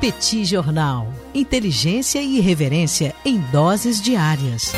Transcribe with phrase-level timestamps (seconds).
[0.00, 1.06] Petit Jornal.
[1.34, 4.74] Inteligência e irreverência em doses diárias.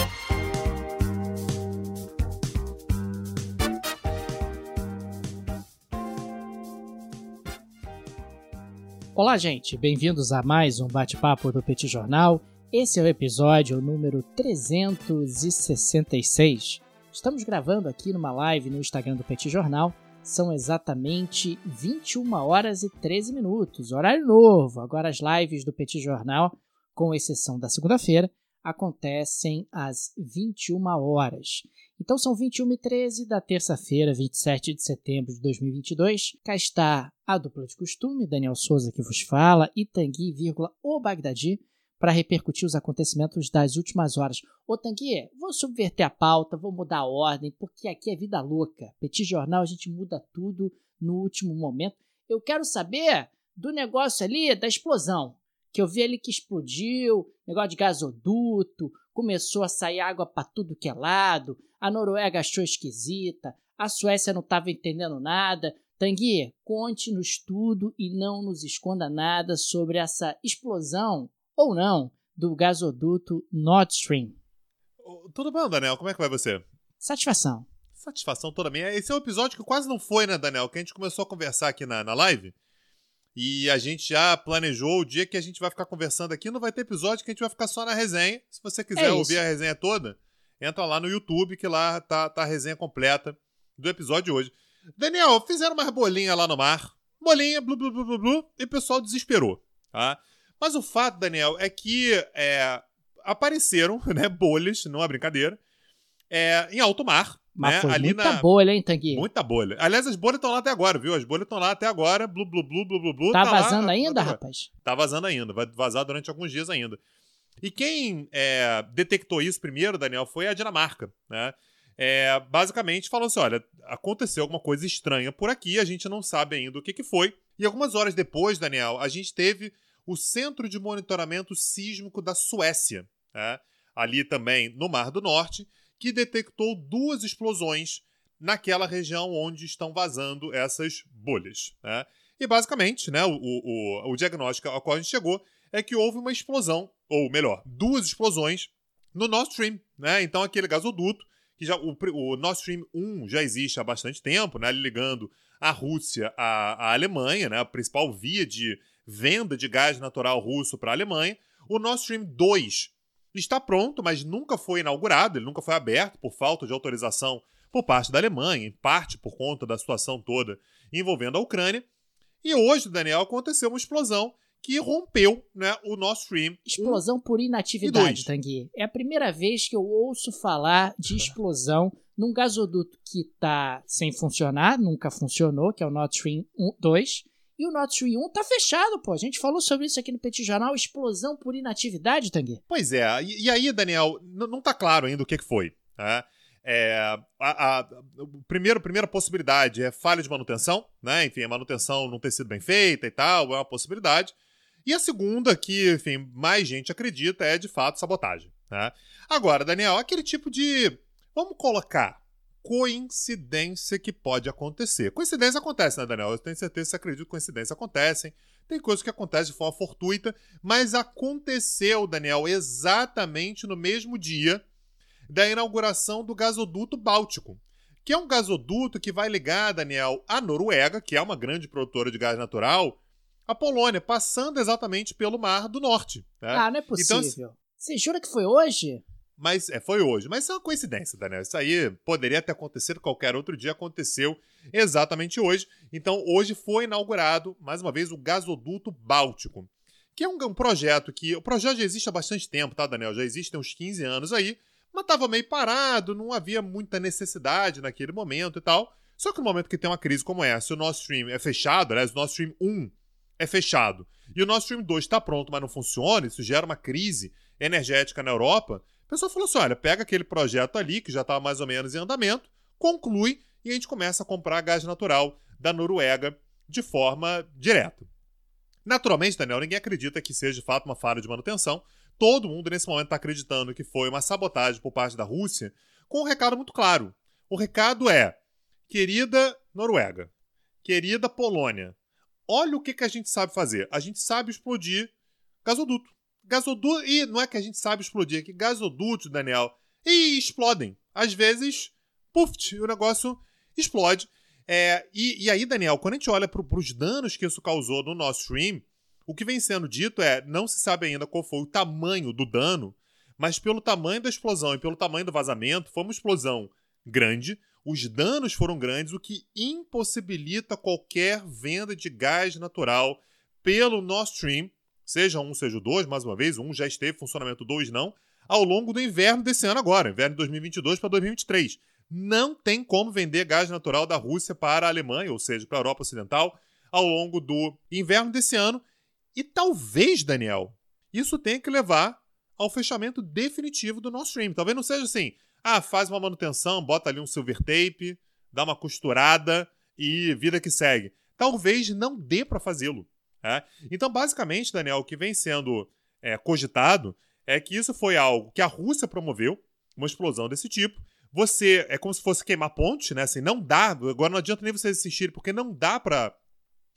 [9.12, 9.76] Olá, gente.
[9.76, 12.40] Bem-vindos a mais um bate-papo do Petit Jornal.
[12.72, 16.80] Esse é o episódio número 366.
[17.12, 19.92] Estamos gravando aqui numa live no Instagram do Petit Jornal
[20.28, 24.80] são exatamente 21 horas e 13 minutos, horário novo.
[24.80, 26.54] Agora as lives do Petit Jornal,
[26.94, 28.30] com exceção da segunda-feira,
[28.62, 31.62] acontecem às 21 horas.
[31.98, 36.32] Então são 21 e 13 da terça-feira, 27 de setembro de 2022.
[36.44, 41.00] Cá está a dupla de costume, Daniel Souza que vos fala, e Tanguy, vírgula, o
[41.00, 41.58] Bagdadi,
[41.98, 44.40] para repercutir os acontecimentos das últimas horas.
[44.66, 48.94] Ô Tanguy, vou subverter a pauta, vou mudar a ordem, porque aqui é vida louca.
[49.00, 51.96] Petit Jornal, a gente muda tudo no último momento.
[52.28, 55.34] Eu quero saber do negócio ali da explosão.
[55.72, 60.76] Que eu vi ali que explodiu, negócio de gasoduto, começou a sair água para tudo
[60.76, 65.74] que é lado, a Noruega achou esquisita, a Suécia não estava entendendo nada.
[65.98, 71.28] Tanguy, conte-nos tudo e não nos esconda nada sobre essa explosão
[71.58, 74.32] ou não do gasoduto Nord Stream.
[75.34, 75.96] Tudo bom, Daniel?
[75.96, 76.64] Como é que vai você?
[76.96, 77.66] Satisfação.
[77.92, 78.92] Satisfação toda minha.
[78.94, 80.68] Esse é um episódio que quase não foi, né, Daniel?
[80.68, 82.54] Que a gente começou a conversar aqui na, na live.
[83.34, 86.48] E a gente já planejou o dia que a gente vai ficar conversando aqui.
[86.48, 88.40] Não vai ter episódio que a gente vai ficar só na resenha.
[88.48, 90.16] Se você quiser é ouvir a resenha toda,
[90.60, 93.36] entra lá no YouTube que lá tá, tá a resenha completa
[93.76, 94.52] do episódio de hoje.
[94.96, 96.94] Daniel, fizeram umas bolinhas lá no mar.
[97.20, 100.18] Bolinha, blu, blu, blu, blu, blu, e o pessoal desesperou, tá?
[100.60, 102.80] Mas o fato, Daniel, é que é,
[103.24, 105.58] apareceram né, bolhas, não é brincadeira,
[106.30, 107.38] é, em alto mar.
[107.54, 108.40] Mas né, foi ali muita na...
[108.40, 109.16] bolha, hein, Tanguy?
[109.16, 109.76] Muita bolha.
[109.80, 111.12] Aliás, as bolhas estão lá até agora, viu?
[111.12, 112.24] As bolhas estão lá até agora.
[112.28, 113.32] Blu, blu, blu, blu, blu, blu.
[113.32, 114.70] Tá, tá vazando lá, ainda, tá, rapaz?
[114.84, 115.52] Tá vazando ainda.
[115.52, 116.96] Vai vazar durante alguns dias ainda.
[117.60, 121.52] E quem é, detectou isso primeiro, Daniel, foi a Dinamarca, né?
[121.96, 126.54] É, basicamente falou assim: olha, aconteceu alguma coisa estranha por aqui, a gente não sabe
[126.54, 127.34] ainda o que, que foi.
[127.58, 129.72] E algumas horas depois, Daniel, a gente teve
[130.08, 133.58] o Centro de Monitoramento Sísmico da Suécia, né?
[133.94, 138.00] ali também no Mar do Norte, que detectou duas explosões
[138.40, 141.76] naquela região onde estão vazando essas bolhas.
[141.84, 142.06] Né?
[142.40, 146.16] E basicamente, né, o, o, o diagnóstico ao qual a gente chegou é que houve
[146.16, 148.70] uma explosão, ou melhor, duas explosões
[149.12, 149.78] no Nord Stream.
[149.98, 150.22] Né?
[150.22, 151.22] Então, aquele gasoduto,
[151.58, 155.30] que já o, o Nord Stream 1 já existe há bastante tempo, né, ligando
[155.60, 160.76] a Rússia à, à Alemanha, né, a principal via de venda de gás natural russo
[160.76, 161.36] para a Alemanha.
[161.66, 162.90] O Nord Stream 2
[163.34, 167.40] está pronto, mas nunca foi inaugurado, ele nunca foi aberto por falta de autorização
[167.72, 170.58] por parte da Alemanha, em parte por conta da situação toda
[170.92, 171.82] envolvendo a Ucrânia.
[172.44, 174.32] E hoje, Daniel, aconteceu uma explosão
[174.62, 176.56] que rompeu né, o Nord Stream.
[176.66, 178.70] Explosão por inatividade, Tanguy.
[178.76, 184.12] É a primeira vez que eu ouço falar de explosão num gasoduto que está sem
[184.12, 186.44] funcionar, nunca funcionou, que é o Nord Stream
[186.80, 187.24] 2,
[187.58, 189.12] e o Stream 1 tá fechado, pô.
[189.12, 192.60] A gente falou sobre isso aqui no Petit Jornal, explosão por inatividade, Tanguy.
[192.68, 195.74] Pois é, e, e aí, Daniel, não tá claro ainda o que, que foi.
[195.98, 196.22] Né?
[196.64, 197.88] É, a, a,
[198.46, 201.24] primeiro, primeira possibilidade é falha de manutenção, né?
[201.24, 204.34] Enfim, a manutenção não ter sido bem feita e tal, é uma possibilidade.
[204.86, 208.52] E a segunda, que, enfim, mais gente acredita, é de fato sabotagem.
[208.70, 208.92] Né?
[209.28, 210.98] Agora, Daniel, aquele tipo de.
[211.34, 212.20] Vamos colocar
[212.68, 215.10] coincidência que pode acontecer.
[215.12, 216.32] Coincidência acontece, né, Daniel?
[216.32, 218.30] Eu tenho certeza que você acredita que coincidências acontecem.
[218.68, 224.62] Tem coisas que acontecem de forma fortuita, mas aconteceu, Daniel, exatamente no mesmo dia
[225.30, 227.58] da inauguração do gasoduto Báltico,
[228.04, 232.10] que é um gasoduto que vai ligar, Daniel, a Noruega, que é uma grande produtora
[232.10, 233.02] de gás natural,
[233.46, 236.18] a Polônia, passando exatamente pelo Mar do Norte.
[236.38, 236.50] Né?
[236.54, 237.22] Ah, não é possível.
[237.22, 239.02] Então, Você jura que foi hoje?
[239.38, 240.28] Mas é, foi hoje.
[240.28, 241.42] Mas é uma coincidência, Daniel.
[241.42, 244.36] Isso aí poderia ter acontecido qualquer outro dia, aconteceu
[244.72, 245.66] exatamente hoje.
[245.92, 249.68] Então, hoje foi inaugurado, mais uma vez, o gasoduto Báltico.
[250.16, 251.36] Que é um, um projeto que.
[251.36, 253.14] O projeto já existe há bastante tempo, tá, Daniel?
[253.14, 254.58] Já existe há uns 15 anos aí,
[254.92, 258.92] mas estava meio parado, não havia muita necessidade naquele momento e tal.
[259.16, 261.92] Só que no momento que tem uma crise como essa, o Nord Stream é fechado,
[261.92, 262.90] aliás, o Nord Stream 1
[263.38, 266.76] é fechado, e o Nord Stream 2 está pronto, mas não funciona, isso gera uma
[266.76, 268.82] crise energética na Europa.
[269.08, 271.94] O pessoal falou assim: olha, pega aquele projeto ali, que já estava mais ou menos
[271.94, 276.38] em andamento, conclui e a gente começa a comprar gás natural da Noruega
[276.68, 278.06] de forma direta.
[278.84, 281.82] Naturalmente, Daniel, ninguém acredita que seja de fato uma falha de manutenção.
[282.18, 285.72] Todo mundo nesse momento está acreditando que foi uma sabotagem por parte da Rússia,
[286.06, 287.14] com um recado muito claro.
[287.48, 288.38] O recado é:
[288.90, 290.30] querida Noruega,
[290.82, 291.96] querida Polônia,
[292.46, 293.88] olha o que, que a gente sabe fazer.
[293.90, 295.10] A gente sabe explodir
[295.64, 296.17] gasoduto.
[296.48, 297.04] Gasoduto.
[297.04, 299.72] E não é que a gente sabe explodir, é que gasoduto, Daniel,
[300.04, 300.96] e explodem.
[301.14, 301.92] Às vezes,
[302.32, 303.38] puf, o negócio
[303.76, 304.28] explode.
[304.66, 308.02] É, e, e, aí, Daniel, quando a gente olha para os danos que isso causou
[308.02, 308.82] no nosso stream,
[309.26, 312.44] o que vem sendo dito é: não se sabe ainda qual foi o tamanho do
[312.44, 312.94] dano,
[313.36, 316.68] mas pelo tamanho da explosão e pelo tamanho do vazamento, foi uma explosão
[317.06, 323.18] grande, os danos foram grandes, o que impossibilita qualquer venda de gás natural
[323.62, 324.70] pelo Nord Stream,
[325.08, 328.12] seja um, seja o dois, mais uma vez, um já esteve funcionamento, dois não,
[328.46, 331.78] ao longo do inverno desse ano agora, inverno de 2022 para 2023.
[332.10, 335.80] Não tem como vender gás natural da Rússia para a Alemanha, ou seja, para a
[335.80, 336.58] Europa Ocidental,
[336.92, 338.82] ao longo do inverno desse ano.
[339.34, 340.76] E talvez, Daniel,
[341.10, 342.18] isso tenha que levar
[342.58, 344.52] ao fechamento definitivo do nosso stream.
[344.52, 345.32] Talvez não seja assim,
[345.64, 348.18] ah, faz uma manutenção, bota ali um silver tape,
[348.52, 349.66] dá uma costurada
[349.96, 351.14] e vida que segue.
[351.34, 353.08] Talvez não dê para fazê-lo.
[353.48, 353.64] É?
[353.90, 355.88] Então, basicamente, Daniel, o que vem sendo
[356.20, 357.16] é, cogitado
[357.46, 359.58] é que isso foi algo que a Rússia promoveu,
[359.96, 361.00] uma explosão desse tipo.
[361.32, 363.22] Você é como se fosse queimar ponte, né?
[363.22, 363.90] Assim, não dá.
[363.90, 366.34] Agora não adianta nem vocês assistirem, porque não dá para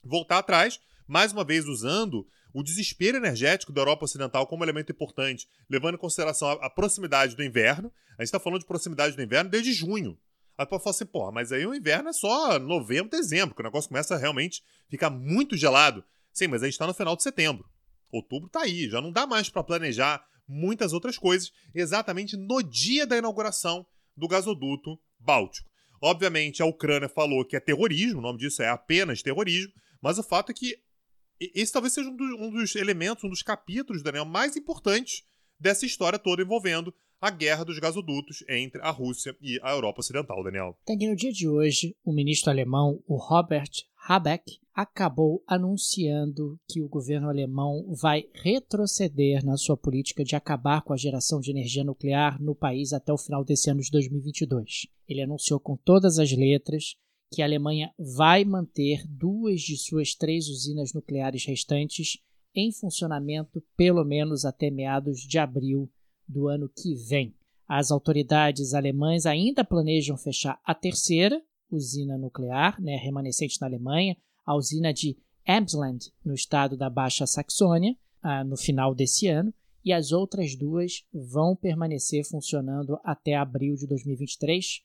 [0.02, 0.80] voltar atrás.
[1.06, 5.98] Mais uma vez usando o desespero energético da Europa Ocidental como elemento importante, levando em
[5.98, 7.92] consideração a, a proximidade do inverno.
[8.10, 10.18] A gente está falando de proximidade do inverno desde junho.
[10.56, 13.64] Aí pode falar assim, porra, mas aí o inverno é só novembro, dezembro, que o
[13.64, 16.04] negócio começa a realmente ficar muito gelado.
[16.32, 17.68] Sim, mas a gente está no final de setembro.
[18.10, 23.06] Outubro está aí, já não dá mais para planejar muitas outras coisas exatamente no dia
[23.06, 23.86] da inauguração
[24.16, 25.70] do gasoduto Báltico.
[26.02, 30.22] Obviamente, a Ucrânia falou que é terrorismo, o nome disso é apenas terrorismo, mas o
[30.22, 30.76] fato é que
[31.54, 35.24] esse talvez seja um dos, um dos elementos, um dos capítulos, Daniel, mais importantes
[35.58, 36.92] dessa história toda envolvendo
[37.22, 40.76] a guerra dos gasodutos entre a Rússia e a Europa Ocidental, Daniel.
[40.84, 43.70] Tem que no dia de hoje, o ministro alemão, o Robert
[44.08, 50.92] Habeck, acabou anunciando que o governo alemão vai retroceder na sua política de acabar com
[50.92, 54.88] a geração de energia nuclear no país até o final desse ano de 2022.
[55.08, 56.96] Ele anunciou com todas as letras
[57.32, 62.18] que a Alemanha vai manter duas de suas três usinas nucleares restantes
[62.52, 65.88] em funcionamento pelo menos até meados de abril
[66.32, 67.34] do ano que vem.
[67.68, 71.40] As autoridades alemãs ainda planejam fechar a terceira
[71.70, 77.96] usina nuclear, né, remanescente na Alemanha, a usina de Emsland, no estado da Baixa Saxônia,
[78.22, 79.52] ah, no final desse ano,
[79.84, 84.82] e as outras duas vão permanecer funcionando até abril de 2023,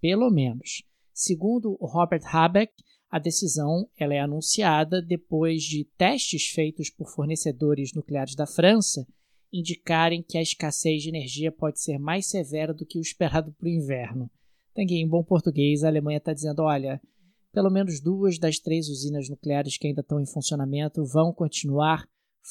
[0.00, 0.84] pelo menos.
[1.12, 2.72] Segundo Robert Habeck,
[3.10, 9.06] a decisão ela é anunciada depois de testes feitos por fornecedores nucleares da França
[9.52, 13.66] indicarem que a escassez de energia pode ser mais severa do que o esperado para
[13.66, 14.30] o inverno.
[14.72, 17.00] Então, em bom português, a Alemanha está dizendo: olha,
[17.52, 22.06] pelo menos duas das três usinas nucleares que ainda estão em funcionamento vão continuar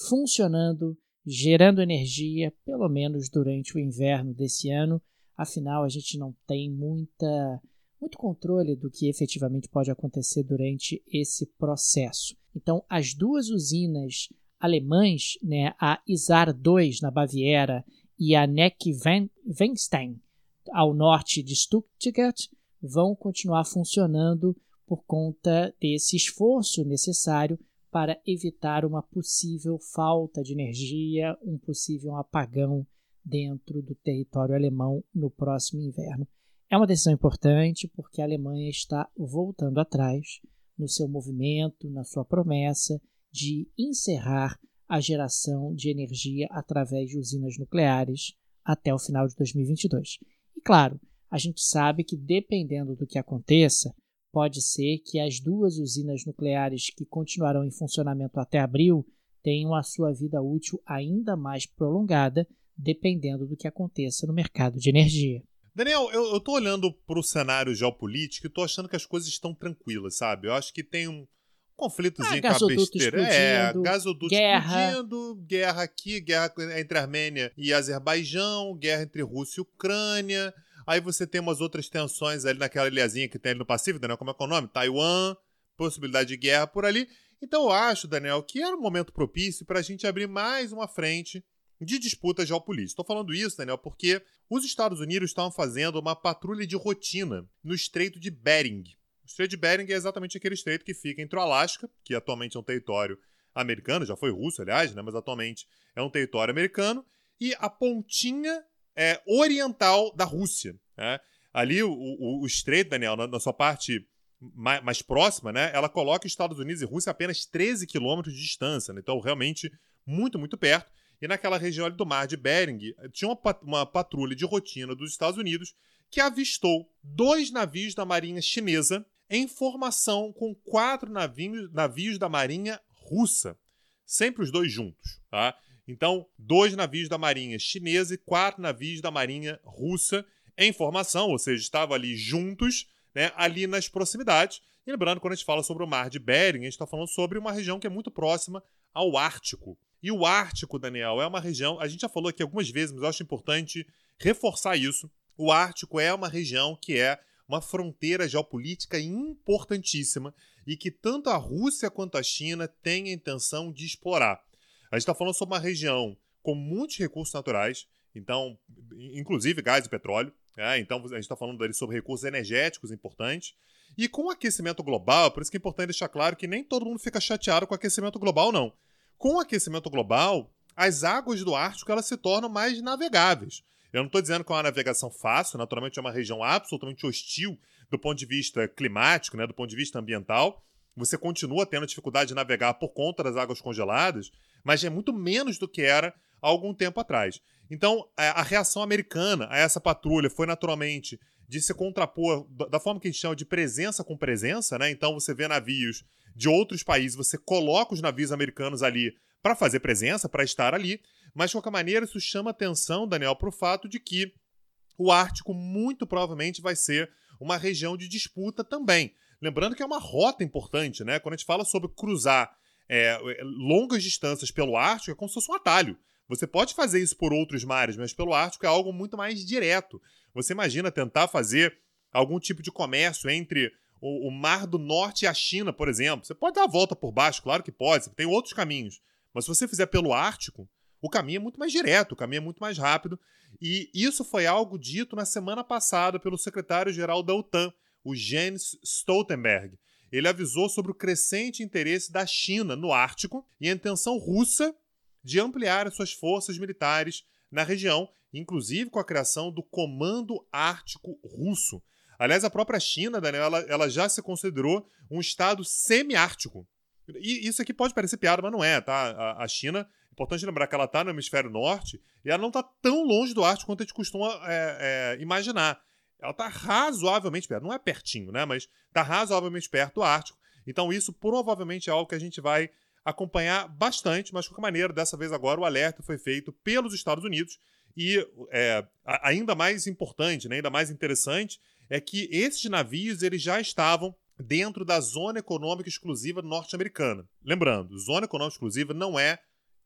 [0.10, 5.02] funcionando, gerando energia, pelo menos durante o inverno desse ano.
[5.38, 7.62] Afinal, a gente não tem muita
[8.02, 12.36] muito controle do que efetivamente pode acontecer durante esse processo.
[12.56, 14.30] Então, as duas usinas
[14.66, 17.86] alemãs, né, a Isar 2 na Baviera
[18.20, 20.20] e a Neckwenstein
[20.72, 22.48] ao norte de Stuttgart,
[22.82, 27.60] vão continuar funcionando por conta desse esforço necessário
[27.92, 32.86] para evitar uma possível falta de energia, um possível apagão
[33.24, 36.28] dentro do território alemão no próximo inverno.
[36.70, 40.42] É uma decisão importante porque a Alemanha está voltando atrás
[40.78, 43.02] no seu movimento, na sua promessa
[43.36, 50.20] de encerrar a geração de energia através de usinas nucleares até o final de 2022.
[50.56, 51.00] E claro,
[51.30, 53.94] a gente sabe que dependendo do que aconteça,
[54.32, 59.06] pode ser que as duas usinas nucleares que continuarão em funcionamento até abril
[59.44, 64.90] tenham a sua vida útil ainda mais prolongada, dependendo do que aconteça no mercado de
[64.90, 65.44] energia.
[65.74, 70.16] Daniel, eu, tô olhando pro cenário geopolítico e tô achando que as coisas estão tranquilas,
[70.16, 70.48] sabe?
[70.48, 71.28] Eu acho que tem um
[71.76, 73.22] conflitozinho ah, com a besteira.
[73.22, 74.90] É, gasoduto guerra.
[74.90, 80.54] explodindo, guerra aqui, guerra entre Armênia e Azerbaijão, guerra entre Rússia e Ucrânia.
[80.88, 84.18] Aí você tem umas outras tensões ali naquela ilhazinha que tem ali no Pacífico, Daniel,
[84.18, 84.68] como é que é o nome?
[84.68, 85.36] Taiwan,
[85.76, 87.08] possibilidade de guerra por ali.
[87.42, 90.88] Então eu acho, Daniel, que era um momento propício para a gente abrir mais uma
[90.88, 91.44] frente
[91.82, 92.92] de disputa geopolítica.
[92.92, 97.74] Estou falando isso, Daniel, porque os Estados Unidos estavam fazendo uma patrulha de rotina no
[97.74, 98.84] Estreito de Bering.
[99.26, 102.56] O Estreito de Bering é exatamente aquele estreito que fica entre o Alasca, que atualmente
[102.56, 103.18] é um território
[103.56, 107.04] americano, já foi russo, aliás, né, mas atualmente é um território americano,
[107.42, 108.64] e a pontinha
[108.96, 110.80] é, oriental da Rússia.
[110.96, 111.20] Né?
[111.52, 114.08] Ali, o, o, o, estreito, Daniel, na, na, sua parte
[114.40, 118.42] mais, mais, próxima, né, ela coloca Estados Unidos e Rússia a apenas 13 quilômetros de
[118.42, 118.94] distância.
[118.94, 119.72] Né, então, realmente,
[120.06, 120.92] muito, muito perto.
[121.20, 125.40] E naquela região do mar de Bering, tinha uma, uma patrulha de rotina dos Estados
[125.40, 125.74] Unidos
[126.12, 132.80] que avistou dois navios da Marinha Chinesa em formação com quatro navios, navios da Marinha
[132.90, 133.58] Russa.
[134.06, 135.58] Sempre os dois juntos, tá?
[135.88, 140.26] Então, dois navios da Marinha Chinesa e quatro navios da Marinha Russa
[140.58, 144.62] em formação, ou seja, estavam ali juntos, né, ali nas proximidades.
[144.86, 147.08] E lembrando, quando a gente fala sobre o Mar de Bering, a gente está falando
[147.08, 148.64] sobre uma região que é muito próxima
[148.94, 149.78] ao Ártico.
[150.02, 153.02] E o Ártico, Daniel, é uma região, a gente já falou aqui algumas vezes, mas
[153.02, 153.86] eu acho importante
[154.20, 155.10] reforçar isso.
[155.38, 160.34] O Ártico é uma região que é uma fronteira geopolítica importantíssima
[160.66, 164.44] e que tanto a Rússia quanto a China têm a intenção de explorar.
[164.92, 168.58] A gente está falando sobre uma região com muitos recursos naturais, então,
[169.14, 170.32] inclusive gás e petróleo.
[170.56, 170.80] Né?
[170.80, 173.56] Então, a gente está falando ali sobre recursos energéticos importantes.
[173.98, 176.86] E com o aquecimento global, por isso que é importante deixar claro que nem todo
[176.86, 178.74] mundo fica chateado com o aquecimento global, não.
[179.18, 183.64] Com o aquecimento global, as águas do Ártico elas se tornam mais navegáveis.
[183.96, 187.58] Eu não estou dizendo que é uma navegação fácil, naturalmente é uma região absolutamente hostil
[187.90, 190.62] do ponto de vista climático, né, do ponto de vista ambiental.
[190.98, 194.32] Você continua tendo dificuldade de navegar por conta das águas congeladas,
[194.66, 197.40] mas é muito menos do que era há algum tempo atrás.
[197.72, 203.08] Então, a reação americana a essa patrulha foi naturalmente de se contrapor da forma que
[203.08, 204.90] a gente chama de presença com presença, né?
[204.90, 206.04] Então você vê navios
[206.36, 211.00] de outros países, você coloca os navios americanos ali para fazer presença, para estar ali,
[211.36, 214.34] mas de qualquer maneira isso chama atenção, Daniel, para o fato de que
[214.98, 219.14] o Ártico muito provavelmente vai ser uma região de disputa também.
[219.42, 221.20] Lembrando que é uma rota importante, né?
[221.20, 222.56] Quando a gente fala sobre cruzar
[222.88, 225.98] é, longas distâncias pelo Ártico, é como se fosse um atalho.
[226.28, 230.02] Você pode fazer isso por outros mares, mas pelo Ártico é algo muito mais direto.
[230.34, 231.78] Você imagina tentar fazer
[232.12, 236.26] algum tipo de comércio entre o, o Mar do Norte e a China, por exemplo.
[236.26, 239.02] Você pode dar a volta por baixo, claro que pode, tem outros caminhos.
[239.34, 240.68] Mas se você fizer pelo Ártico,
[241.06, 243.20] o caminho é muito mais direto, o caminho é muito mais rápido.
[243.62, 247.72] E isso foi algo dito na semana passada pelo secretário-geral da OTAN,
[248.04, 249.78] o Jens Stoltenberg.
[250.12, 254.76] Ele avisou sobre o crescente interesse da China no Ártico e a intenção russa
[255.24, 261.20] de ampliar as suas forças militares na região, inclusive com a criação do Comando Ártico
[261.24, 261.84] Russo.
[262.18, 266.68] Aliás, a própria China, Daniel, ela, ela já se considerou um estado semi-ártico.
[267.14, 269.12] E isso aqui pode parecer piada, mas não é, tá?
[269.12, 272.64] A, a China, importante lembrar que ela está no hemisfério norte e ela não está
[272.64, 275.80] tão longe do Ártico quanto a gente costuma é, é, imaginar.
[276.20, 278.46] Ela está razoavelmente perto, não é pertinho, né?
[278.46, 280.40] Mas está razoavelmente perto do Ártico.
[280.66, 282.70] Então, isso provavelmente é algo que a gente vai
[283.04, 287.24] acompanhar bastante, mas de qualquer maneira, dessa vez agora o alerta foi feito pelos Estados
[287.24, 287.60] Unidos
[287.96, 293.62] e é, ainda mais importante, né, ainda mais interessante, é que esses navios eles já
[293.62, 297.28] estavam dentro da zona econômica exclusiva norte-americana.
[297.44, 299.40] Lembrando, zona econômica exclusiva não é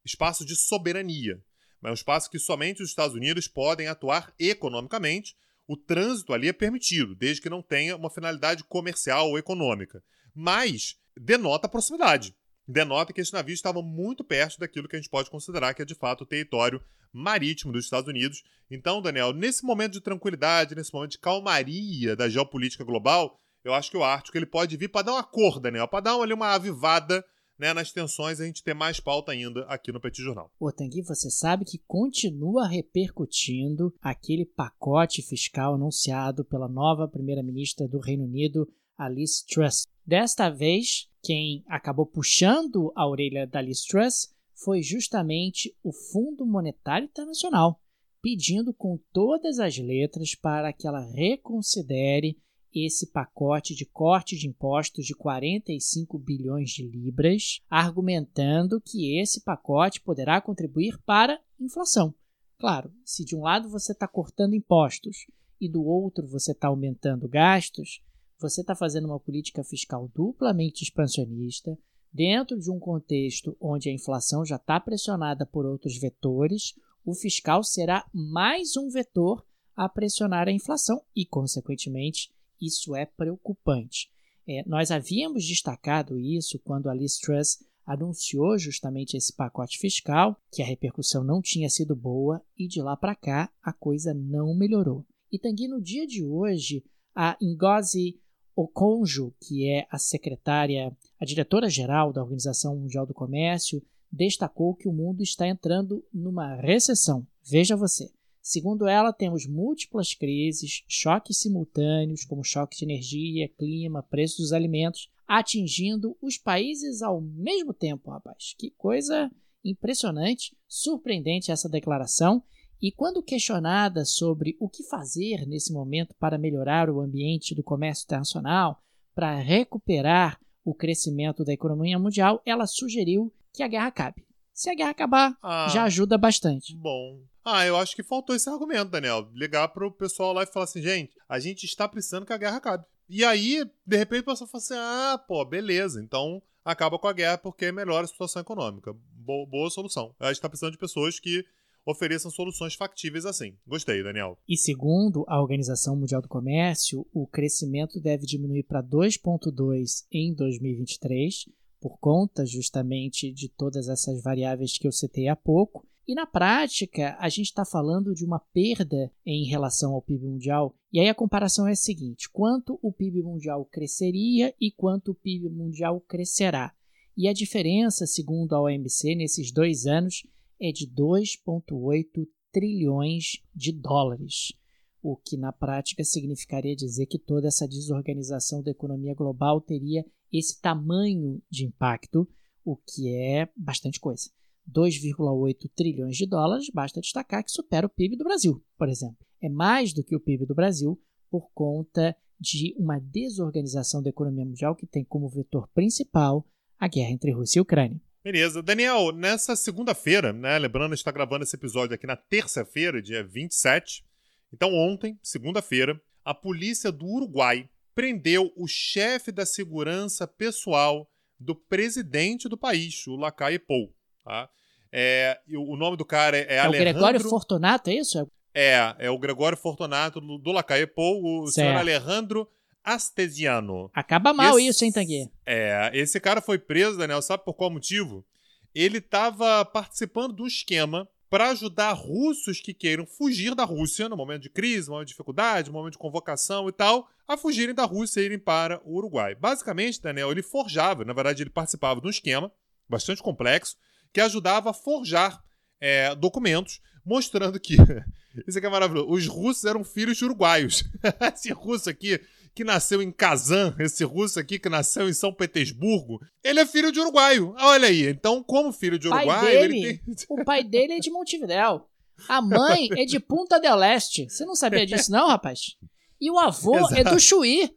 [0.05, 1.43] espaço de soberania,
[1.81, 5.35] mas é um espaço que somente os Estados Unidos podem atuar economicamente.
[5.67, 10.03] O trânsito ali é permitido, desde que não tenha uma finalidade comercial ou econômica.
[10.33, 12.35] Mas denota proximidade
[12.69, 15.85] denota que esses navios estavam muito perto daquilo que a gente pode considerar que é
[15.85, 16.79] de fato o território
[17.11, 18.43] marítimo dos Estados Unidos.
[18.69, 23.89] Então, Daniel, nesse momento de tranquilidade, nesse momento de calmaria da geopolítica global, eu acho
[23.89, 26.53] que o Ártico ele pode vir para dar uma cor, Daniel, para dar ali uma
[26.53, 27.25] avivada
[27.59, 30.49] né, nas tensões a gente ter mais pauta ainda aqui no Petit Jornal.
[30.57, 37.99] Ô, Tanguy, você sabe que continua repercutindo aquele pacote fiscal anunciado pela nova primeira-ministra do
[37.99, 39.85] Reino Unido, Alice Truss.
[40.05, 47.05] Desta vez, quem acabou puxando a orelha da Liz Truss foi justamente o Fundo Monetário
[47.05, 47.81] Internacional,
[48.21, 52.37] pedindo com todas as letras para que ela reconsidere
[52.73, 60.01] esse pacote de corte de impostos de 45 bilhões de libras, argumentando que esse pacote
[60.01, 62.13] poderá contribuir para inflação.
[62.57, 65.27] Claro, se de um lado você está cortando impostos
[65.59, 68.01] e do outro você está aumentando gastos,
[68.38, 71.77] você está fazendo uma política fiscal duplamente expansionista,
[72.11, 76.73] dentro de um contexto onde a inflação já está pressionada por outros vetores,
[77.05, 79.45] o fiscal será mais um vetor
[79.75, 84.09] a pressionar a inflação e, consequentemente, isso é preocupante.
[84.47, 90.61] É, nós havíamos destacado isso quando a Liz Truss anunciou justamente esse pacote fiscal, que
[90.61, 95.05] a repercussão não tinha sido boa e de lá para cá a coisa não melhorou.
[95.31, 96.83] E Tanguy, no dia de hoje,
[97.15, 98.19] a Ngozi
[98.55, 104.93] Okonjo, que é a secretária, a diretora-geral da Organização Mundial do Comércio, destacou que o
[104.93, 107.25] mundo está entrando numa recessão.
[107.43, 108.11] Veja você,
[108.41, 115.10] Segundo ela, temos múltiplas crises, choques simultâneos, como choque de energia, clima, preço dos alimentos,
[115.27, 118.55] atingindo os países ao mesmo tempo, rapaz.
[118.58, 119.29] Que coisa
[119.63, 122.43] impressionante, surpreendente essa declaração.
[122.81, 128.05] E quando questionada sobre o que fazer nesse momento para melhorar o ambiente do comércio
[128.05, 128.81] internacional,
[129.13, 134.28] para recuperar o crescimento da economia mundial, ela sugeriu que a guerra acabe.
[134.59, 136.75] Se a guerra acabar, ah, já ajuda bastante.
[136.75, 137.21] Bom.
[137.45, 139.29] Ah, eu acho que faltou esse argumento, Daniel.
[139.33, 142.57] Ligar pro pessoal lá e falar assim, gente, a gente está precisando que a guerra
[142.57, 142.83] acabe.
[143.07, 147.13] E aí, de repente, o pessoal fala assim: ah, pô, beleza, então acaba com a
[147.13, 148.93] guerra porque melhora a situação econômica.
[149.13, 150.13] Boa, boa solução.
[150.19, 151.45] A gente está precisando de pessoas que
[151.85, 153.55] ofereçam soluções factíveis assim.
[153.65, 154.37] Gostei, Daniel.
[154.45, 161.45] E segundo a Organização Mundial do Comércio, o crescimento deve diminuir para 2,2 em 2023,
[161.79, 165.88] por conta justamente de todas essas variáveis que eu citei há pouco.
[166.07, 170.75] E na prática, a gente está falando de uma perda em relação ao PIB mundial.
[170.91, 175.15] E aí a comparação é a seguinte: quanto o PIB mundial cresceria e quanto o
[175.15, 176.74] PIB mundial crescerá.
[177.15, 180.25] E a diferença, segundo a OMC, nesses dois anos
[180.59, 184.53] é de 2,8 trilhões de dólares,
[185.01, 190.59] o que na prática significaria dizer que toda essa desorganização da economia global teria esse
[190.62, 192.27] tamanho de impacto,
[192.63, 194.29] o que é bastante coisa.
[194.71, 199.17] 2,8 trilhões de dólares, basta destacar que supera o PIB do Brasil, por exemplo.
[199.41, 204.45] É mais do que o PIB do Brasil por conta de uma desorganização da economia
[204.45, 206.45] mundial que tem como vetor principal
[206.77, 208.00] a guerra entre Rússia e Ucrânia.
[208.24, 208.62] Beleza.
[208.62, 210.57] Daniel, nessa segunda-feira, né?
[210.59, 214.05] Lembrando, a gente está gravando esse episódio aqui na terça-feira, dia 27.
[214.53, 222.47] Então, ontem, segunda-feira, a polícia do Uruguai prendeu o chefe da segurança pessoal do presidente
[222.47, 223.93] do país, o Lacaille Pou.
[224.23, 224.49] Tá?
[224.89, 226.91] É, o nome do cara é, é, é Alejandro...
[226.91, 228.25] o Gregório Fortunato, é isso?
[228.53, 231.55] É, é o Gregório Fortunato do, do Lacaille Pou, o certo.
[231.55, 232.49] senhor Alejandro
[232.81, 233.91] Astesiano.
[233.93, 235.29] Acaba mal esse, isso, hein, Tanguy?
[235.45, 238.25] É, esse cara foi preso, Daniel, sabe por qual motivo?
[238.73, 244.43] Ele estava participando do esquema para ajudar russos que queiram fugir da Rússia no momento
[244.43, 247.86] de crise, no momento de dificuldade, no momento de convocação e tal, a fugirem da
[247.86, 249.36] Rússia e irem para o Uruguai.
[249.36, 252.51] Basicamente, Daniel, ele forjava, na verdade, ele participava de um esquema
[252.88, 253.77] bastante complexo
[254.12, 255.43] que ajudava a forjar
[255.80, 257.75] é, documentos mostrando que.
[258.47, 259.10] Isso aqui é maravilhoso.
[259.10, 260.84] Os russos eram filhos de uruguaios.
[261.34, 262.19] Esse russo aqui
[262.60, 266.91] que nasceu em Kazan, esse russo aqui que nasceu em São Petersburgo, ele é filho
[266.91, 267.56] de uruguaio.
[267.58, 270.26] Olha aí, então, como filho de uruguaio, dele, ele tem...
[270.28, 271.86] O pai dele é de Montevidéu.
[272.28, 274.30] A mãe é de Punta del Este.
[274.30, 275.78] Você não sabia disso, não, rapaz?
[276.19, 276.95] E o avô Exato.
[276.95, 277.72] é do Chuí.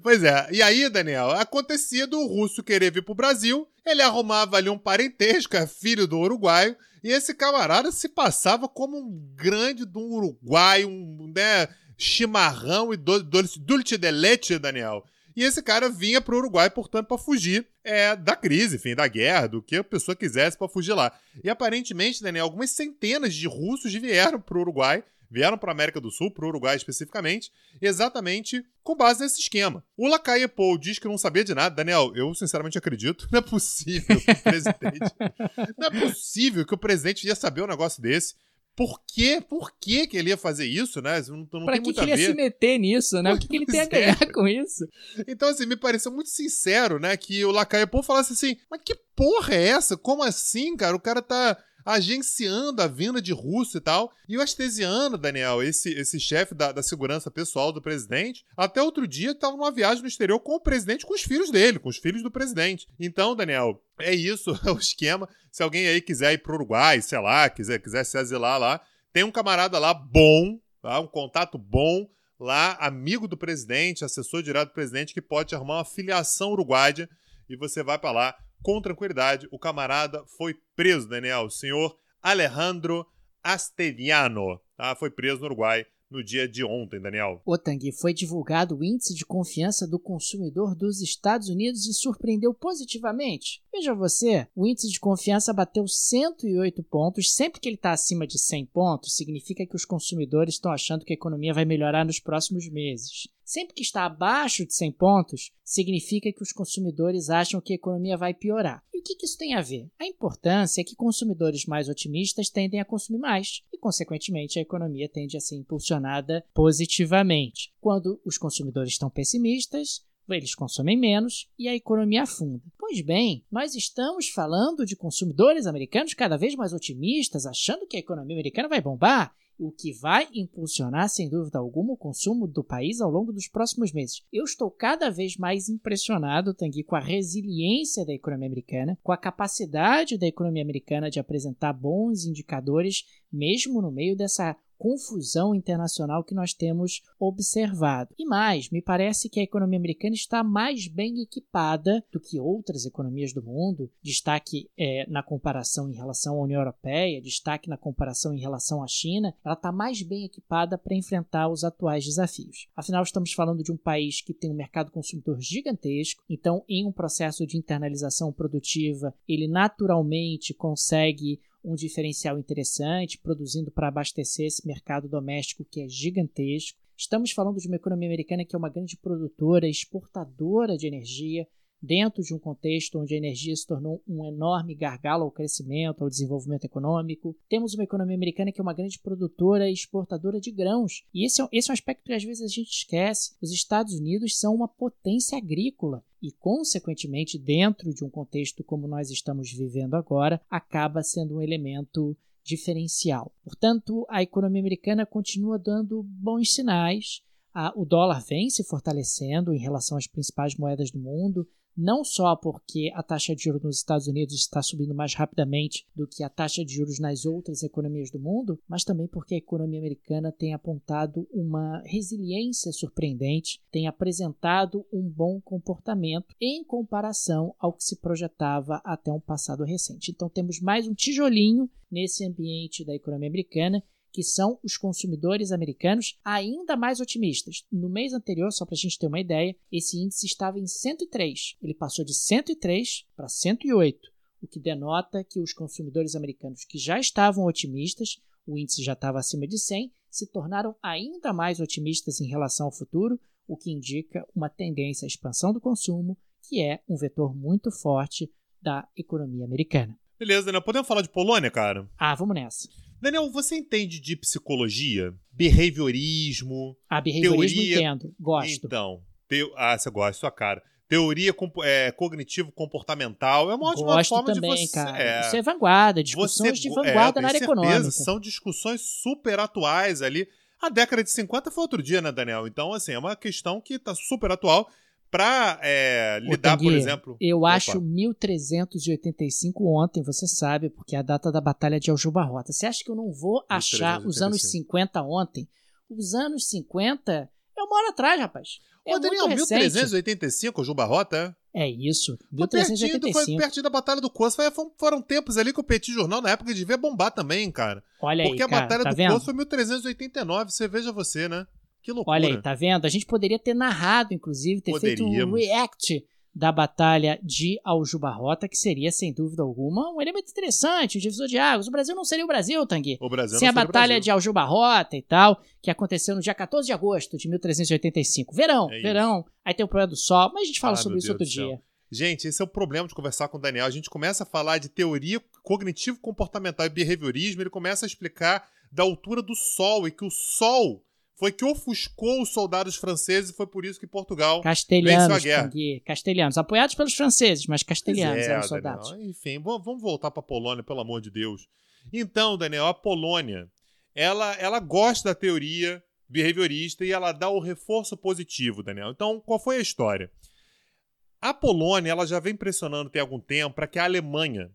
[0.00, 0.48] Pois é.
[0.52, 5.56] E aí, Daniel, acontecia do russo querer vir pro Brasil, ele arrumava ali um parentesco,
[5.56, 11.32] é filho do uruguaio, e esse camarada se passava como um grande do Uruguai, um,
[11.34, 11.66] né,
[12.00, 15.04] chimarrão e dulce, de leite, Daniel.
[15.36, 19.06] E esse cara vinha para o Uruguai, portanto, para fugir é, da crise, enfim, da
[19.06, 21.12] guerra, do que a pessoa quisesse para fugir lá.
[21.44, 26.00] E aparentemente, Daniel, algumas centenas de russos vieram para o Uruguai, vieram para a América
[26.00, 29.84] do Sul, para o Uruguai especificamente, exatamente com base nesse esquema.
[29.96, 31.74] O Lacaille Paul diz que não sabia de nada.
[31.74, 33.28] Daniel, eu sinceramente acredito.
[33.30, 35.14] Não é possível que o presidente.
[35.78, 38.34] não é possível que o presidente ia saber um negócio desse
[38.80, 39.44] por quê?
[39.46, 41.20] Por que, que ele ia fazer isso, né?
[41.28, 43.34] Não, não pra tem que, que ele ia se meter nisso, né?
[43.34, 44.32] O que, que ele tem a ganhar é.
[44.32, 44.88] com isso?
[45.28, 47.14] Então, assim, me pareceu muito sincero, né?
[47.14, 49.98] Que o Lacaille Paul falasse assim, mas que porra é essa?
[49.98, 50.96] Como assim, cara?
[50.96, 54.12] O cara tá agenciando a vinda de russo e tal.
[54.28, 59.06] E o Astesiano, Daniel, esse, esse chefe da, da segurança pessoal do presidente, até outro
[59.06, 61.98] dia estava numa viagem no exterior com o presidente, com os filhos dele, com os
[61.98, 62.86] filhos do presidente.
[62.98, 65.28] Então, Daniel, é isso, é o esquema.
[65.50, 68.80] Se alguém aí quiser ir pro Uruguai, sei lá, quiser, quiser se asilar lá,
[69.12, 71.00] tem um camarada lá bom, tá?
[71.00, 75.84] um contato bom lá, amigo do presidente, assessor direto do presidente, que pode arrumar uma
[75.84, 77.08] filiação uruguaia
[77.48, 79.48] e você vai para lá com tranquilidade.
[79.50, 81.44] O camarada foi preso, Daniel.
[81.44, 83.06] O senhor Alejandro
[83.42, 84.94] Asteliano tá?
[84.94, 87.40] foi preso no Uruguai no dia de ontem, Daniel.
[87.46, 93.62] Otang, foi divulgado o índice de confiança do consumidor dos Estados Unidos e surpreendeu positivamente.
[93.72, 97.32] Veja você, o índice de confiança bateu 108 pontos.
[97.32, 101.12] Sempre que ele está acima de 100 pontos, significa que os consumidores estão achando que
[101.12, 103.28] a economia vai melhorar nos próximos meses.
[103.50, 108.16] Sempre que está abaixo de 100 pontos, significa que os consumidores acham que a economia
[108.16, 108.80] vai piorar.
[108.94, 109.90] E o que, isso tem a ver?
[109.98, 115.08] A importância é que consumidores mais otimistas tendem a consumir mais e, consequentemente, a economia
[115.08, 117.72] tende a ser impulsionada positivamente.
[117.80, 122.62] Quando os consumidores estão pessimistas, eles consomem menos e a economia afunda.
[122.78, 128.00] Pois bem, nós estamos falando de consumidores americanos cada vez mais otimistas, achando que a
[128.00, 133.00] economia americana vai bombar o que vai impulsionar, sem dúvida alguma, o consumo do país
[133.00, 134.22] ao longo dos próximos meses.
[134.32, 139.18] Eu estou cada vez mais impressionado, Tanguy, com a resiliência da economia americana, com a
[139.18, 146.34] capacidade da economia americana de apresentar bons indicadores, mesmo no meio dessa confusão internacional que
[146.34, 148.14] nós temos observado.
[148.18, 152.86] E mais, me parece que a economia americana está mais bem equipada do que outras
[152.86, 153.90] economias do mundo.
[154.02, 158.86] Destaque é, na comparação em relação à União Europeia, destaque na comparação em relação à
[158.86, 159.34] China.
[159.44, 162.66] Ela está mais bem equipada para enfrentar os atuais desafios.
[162.74, 166.92] Afinal, estamos falando de um país que tem um mercado consumidor gigantesco, então, em um
[166.92, 175.08] processo de internalização produtiva, ele naturalmente consegue um diferencial interessante, produzindo para abastecer esse mercado
[175.08, 176.78] doméstico que é gigantesco.
[176.96, 181.46] Estamos falando de uma economia americana que é uma grande produtora, exportadora de energia,
[181.82, 186.10] dentro de um contexto onde a energia se tornou um enorme gargalo ao crescimento, ao
[186.10, 187.36] desenvolvimento econômico.
[187.48, 191.04] Temos uma economia americana que é uma grande produtora e exportadora de grãos.
[191.14, 193.34] E esse é, esse é um aspecto que às vezes a gente esquece.
[193.40, 199.10] Os Estados Unidos são uma potência agrícola e, consequentemente, dentro de um contexto como nós
[199.10, 203.32] estamos vivendo agora, acaba sendo um elemento diferencial.
[203.42, 207.22] Portanto, a economia americana continua dando bons sinais.
[207.74, 212.90] o dólar vem se fortalecendo em relação às principais moedas do mundo não só porque
[212.94, 216.64] a taxa de juros nos Estados Unidos está subindo mais rapidamente do que a taxa
[216.64, 221.26] de juros nas outras economias do mundo, mas também porque a economia americana tem apontado
[221.32, 229.12] uma resiliência surpreendente, tem apresentado um bom comportamento em comparação ao que se projetava até
[229.12, 230.10] um passado recente.
[230.10, 236.18] Então temos mais um tijolinho nesse ambiente da economia americana que são os consumidores americanos
[236.24, 237.64] ainda mais otimistas.
[237.70, 241.56] No mês anterior, só para a gente ter uma ideia, esse índice estava em 103.
[241.62, 244.08] Ele passou de 103 para 108,
[244.42, 249.18] o que denota que os consumidores americanos que já estavam otimistas, o índice já estava
[249.18, 254.26] acima de 100, se tornaram ainda mais otimistas em relação ao futuro, o que indica
[254.34, 259.98] uma tendência à expansão do consumo, que é um vetor muito forte da economia americana.
[260.18, 260.60] Beleza, né?
[260.60, 261.88] Podemos falar de Polônia, cara?
[261.96, 262.68] Ah, vamos nessa.
[263.00, 265.14] Daniel, você entende de psicologia?
[265.32, 266.76] Behaviorismo?
[266.88, 267.76] Ah, behaviorismo teoria...
[267.76, 268.14] entendo.
[268.20, 268.66] Gosto.
[268.66, 269.50] Então, te...
[269.56, 270.62] ah, você gosta, sua cara.
[270.86, 271.32] Teoria
[271.62, 274.74] é, cognitivo-comportamental é uma ótima Gosto forma também, de você...
[274.74, 275.00] cara.
[275.00, 275.20] É...
[275.20, 276.62] Isso é vanguarda, discussões você...
[276.62, 277.90] de vanguarda é, na área certeza, econômica.
[277.92, 280.28] São discussões super atuais ali.
[280.60, 282.46] A década de 50 foi outro dia, né, Daniel?
[282.46, 284.68] Então, assim, é uma questão que está super atual
[285.10, 287.16] para é, lidar, por exemplo.
[287.20, 287.54] Eu Opa.
[287.54, 292.52] acho 1385 ontem, você sabe, porque é a data da Batalha de Aljubarrota.
[292.52, 295.48] Você acha que eu não vou achar os anos 50 ontem?
[295.88, 298.60] Os anos 50 é uma hora atrás, rapaz.
[298.86, 301.36] É Ô, Daniel, 1385, Aljubarrota?
[301.52, 303.12] É isso, 1385.
[303.12, 304.38] Foi pertinho, foi da Batalha do Coço.
[304.78, 307.82] Foram, tempos ali que o Petit Jornal, na época, devia bombar também, cara.
[308.00, 309.12] Olha Porque aí, cara, a Batalha tá do vendo?
[309.12, 311.46] Coço foi 1389, você veja você, né?
[311.82, 312.16] Que loucura.
[312.16, 312.84] Olha aí, tá vendo?
[312.84, 318.56] A gente poderia ter narrado, inclusive, ter feito um react da batalha de Aljubarrota, que
[318.56, 321.66] seria, sem dúvida alguma, um elemento interessante, um divisor de águas.
[321.66, 322.98] O Brasil não seria o Brasil, Tanguy.
[323.00, 326.72] O Brasil Sem a batalha de Aljubarrota e tal, que aconteceu no dia 14 de
[326.72, 328.32] agosto de 1385.
[328.34, 329.24] Verão, É verão.
[329.44, 331.34] Aí tem o problema do sol, mas a gente fala Ah, sobre isso Deus outro
[331.34, 331.46] céu.
[331.48, 331.60] dia.
[331.92, 333.66] Gente, esse é o problema de conversar com o Daniel.
[333.66, 338.84] A gente começa a falar de teoria cognitivo-comportamental e behaviorismo, ele começa a explicar da
[338.84, 340.84] altura do Sol e que o Sol
[341.20, 345.22] foi que ofuscou os soldados franceses e foi por isso que Portugal venceu a Castelhanos,
[345.22, 345.42] guerra.
[345.42, 345.80] Tanguy.
[345.84, 346.38] Castelhanos.
[346.38, 348.88] Apoiados pelos franceses, mas castelhanos é, eram soldados.
[348.88, 349.10] Daniel.
[349.10, 351.46] Enfim, vamos voltar para a Polônia, pelo amor de Deus.
[351.92, 353.46] Então, Daniel, a Polônia,
[353.94, 358.90] ela, ela gosta da teoria behaviorista e ela dá o reforço positivo, Daniel.
[358.90, 360.10] Então, qual foi a história?
[361.20, 364.50] A Polônia, ela já vem pressionando tem algum tempo para que a Alemanha,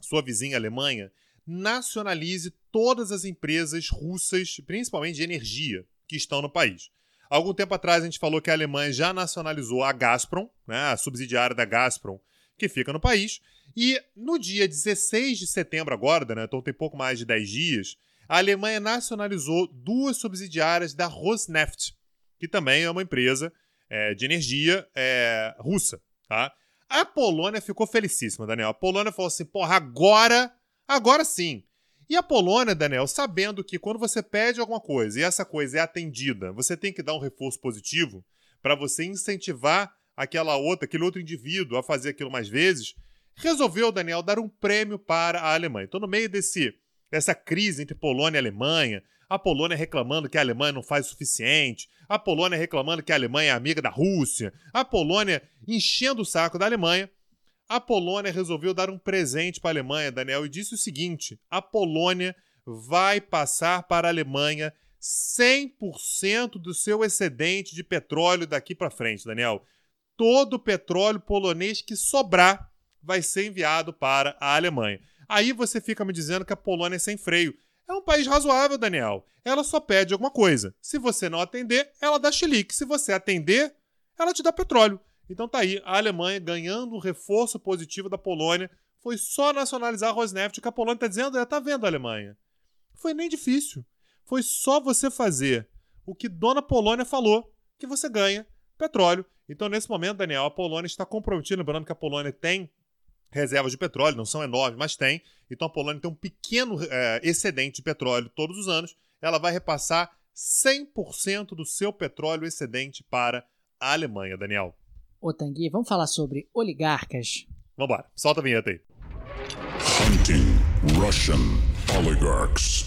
[0.00, 1.12] sua vizinha Alemanha,
[1.46, 6.90] nacionalize todas as empresas russas, principalmente de energia, que estão no país.
[7.30, 10.96] Algum tempo atrás a gente falou que a Alemanha já nacionalizou a Gazprom, né, a
[10.96, 12.18] subsidiária da Gazprom,
[12.58, 13.40] que fica no país.
[13.76, 17.96] E no dia 16 de setembro agora, né, então tem pouco mais de 10 dias,
[18.28, 21.94] a Alemanha nacionalizou duas subsidiárias da Rosneft,
[22.38, 23.52] que também é uma empresa
[23.88, 26.00] é, de energia é, russa.
[26.28, 26.52] Tá?
[26.88, 28.68] A Polônia ficou felicíssima, Daniel.
[28.68, 30.52] A Polônia falou assim: porra, agora,
[30.86, 31.64] agora sim.
[32.12, 35.80] E a Polônia, Daniel, sabendo que quando você pede alguma coisa e essa coisa é
[35.80, 38.22] atendida, você tem que dar um reforço positivo
[38.60, 42.94] para você incentivar aquela outra, aquele outro indivíduo a fazer aquilo mais vezes,
[43.34, 45.86] resolveu, Daniel, dar um prêmio para a Alemanha.
[45.86, 46.74] Então, no meio desse,
[47.10, 51.10] dessa crise entre Polônia e Alemanha, a Polônia reclamando que a Alemanha não faz o
[51.12, 56.26] suficiente, a Polônia reclamando que a Alemanha é amiga da Rússia, a Polônia enchendo o
[56.26, 57.10] saco da Alemanha,
[57.68, 61.62] a Polônia resolveu dar um presente para a Alemanha, Daniel, e disse o seguinte: a
[61.62, 69.24] Polônia vai passar para a Alemanha 100% do seu excedente de petróleo daqui para frente,
[69.24, 69.64] Daniel.
[70.16, 72.70] Todo o petróleo polonês que sobrar
[73.02, 75.00] vai ser enviado para a Alemanha.
[75.28, 77.56] Aí você fica me dizendo que a Polônia é sem freio.
[77.88, 79.26] É um país razoável, Daniel.
[79.44, 80.74] Ela só pede alguma coisa.
[80.80, 82.74] Se você não atender, ela dá chilique.
[82.74, 83.74] Se você atender,
[84.16, 85.00] ela te dá petróleo.
[85.32, 88.70] Então tá aí, a Alemanha ganhando um reforço positivo da Polônia.
[89.00, 92.36] Foi só nacionalizar a Rosneft que a Polônia tá dizendo, é, tá vendo a Alemanha.
[92.94, 93.84] Foi nem difícil.
[94.24, 95.66] Foi só você fazer
[96.04, 99.24] o que Dona Polônia falou, que você ganha petróleo.
[99.48, 102.70] Então, nesse momento, Daniel, a Polônia está comprometida, lembrando que a Polônia tem
[103.30, 105.22] reservas de petróleo, não são enormes, mas tem.
[105.50, 108.94] Então, a Polônia tem um pequeno é, excedente de petróleo todos os anos.
[109.20, 113.44] Ela vai repassar 100% do seu petróleo excedente para
[113.80, 114.76] a Alemanha, Daniel.
[115.22, 117.46] Ô, Tanguy, vamos falar sobre oligarcas.
[117.76, 118.80] Vambora, solta a vinheta aí.
[120.02, 121.38] Hunting Russian
[121.96, 122.84] oligarchs.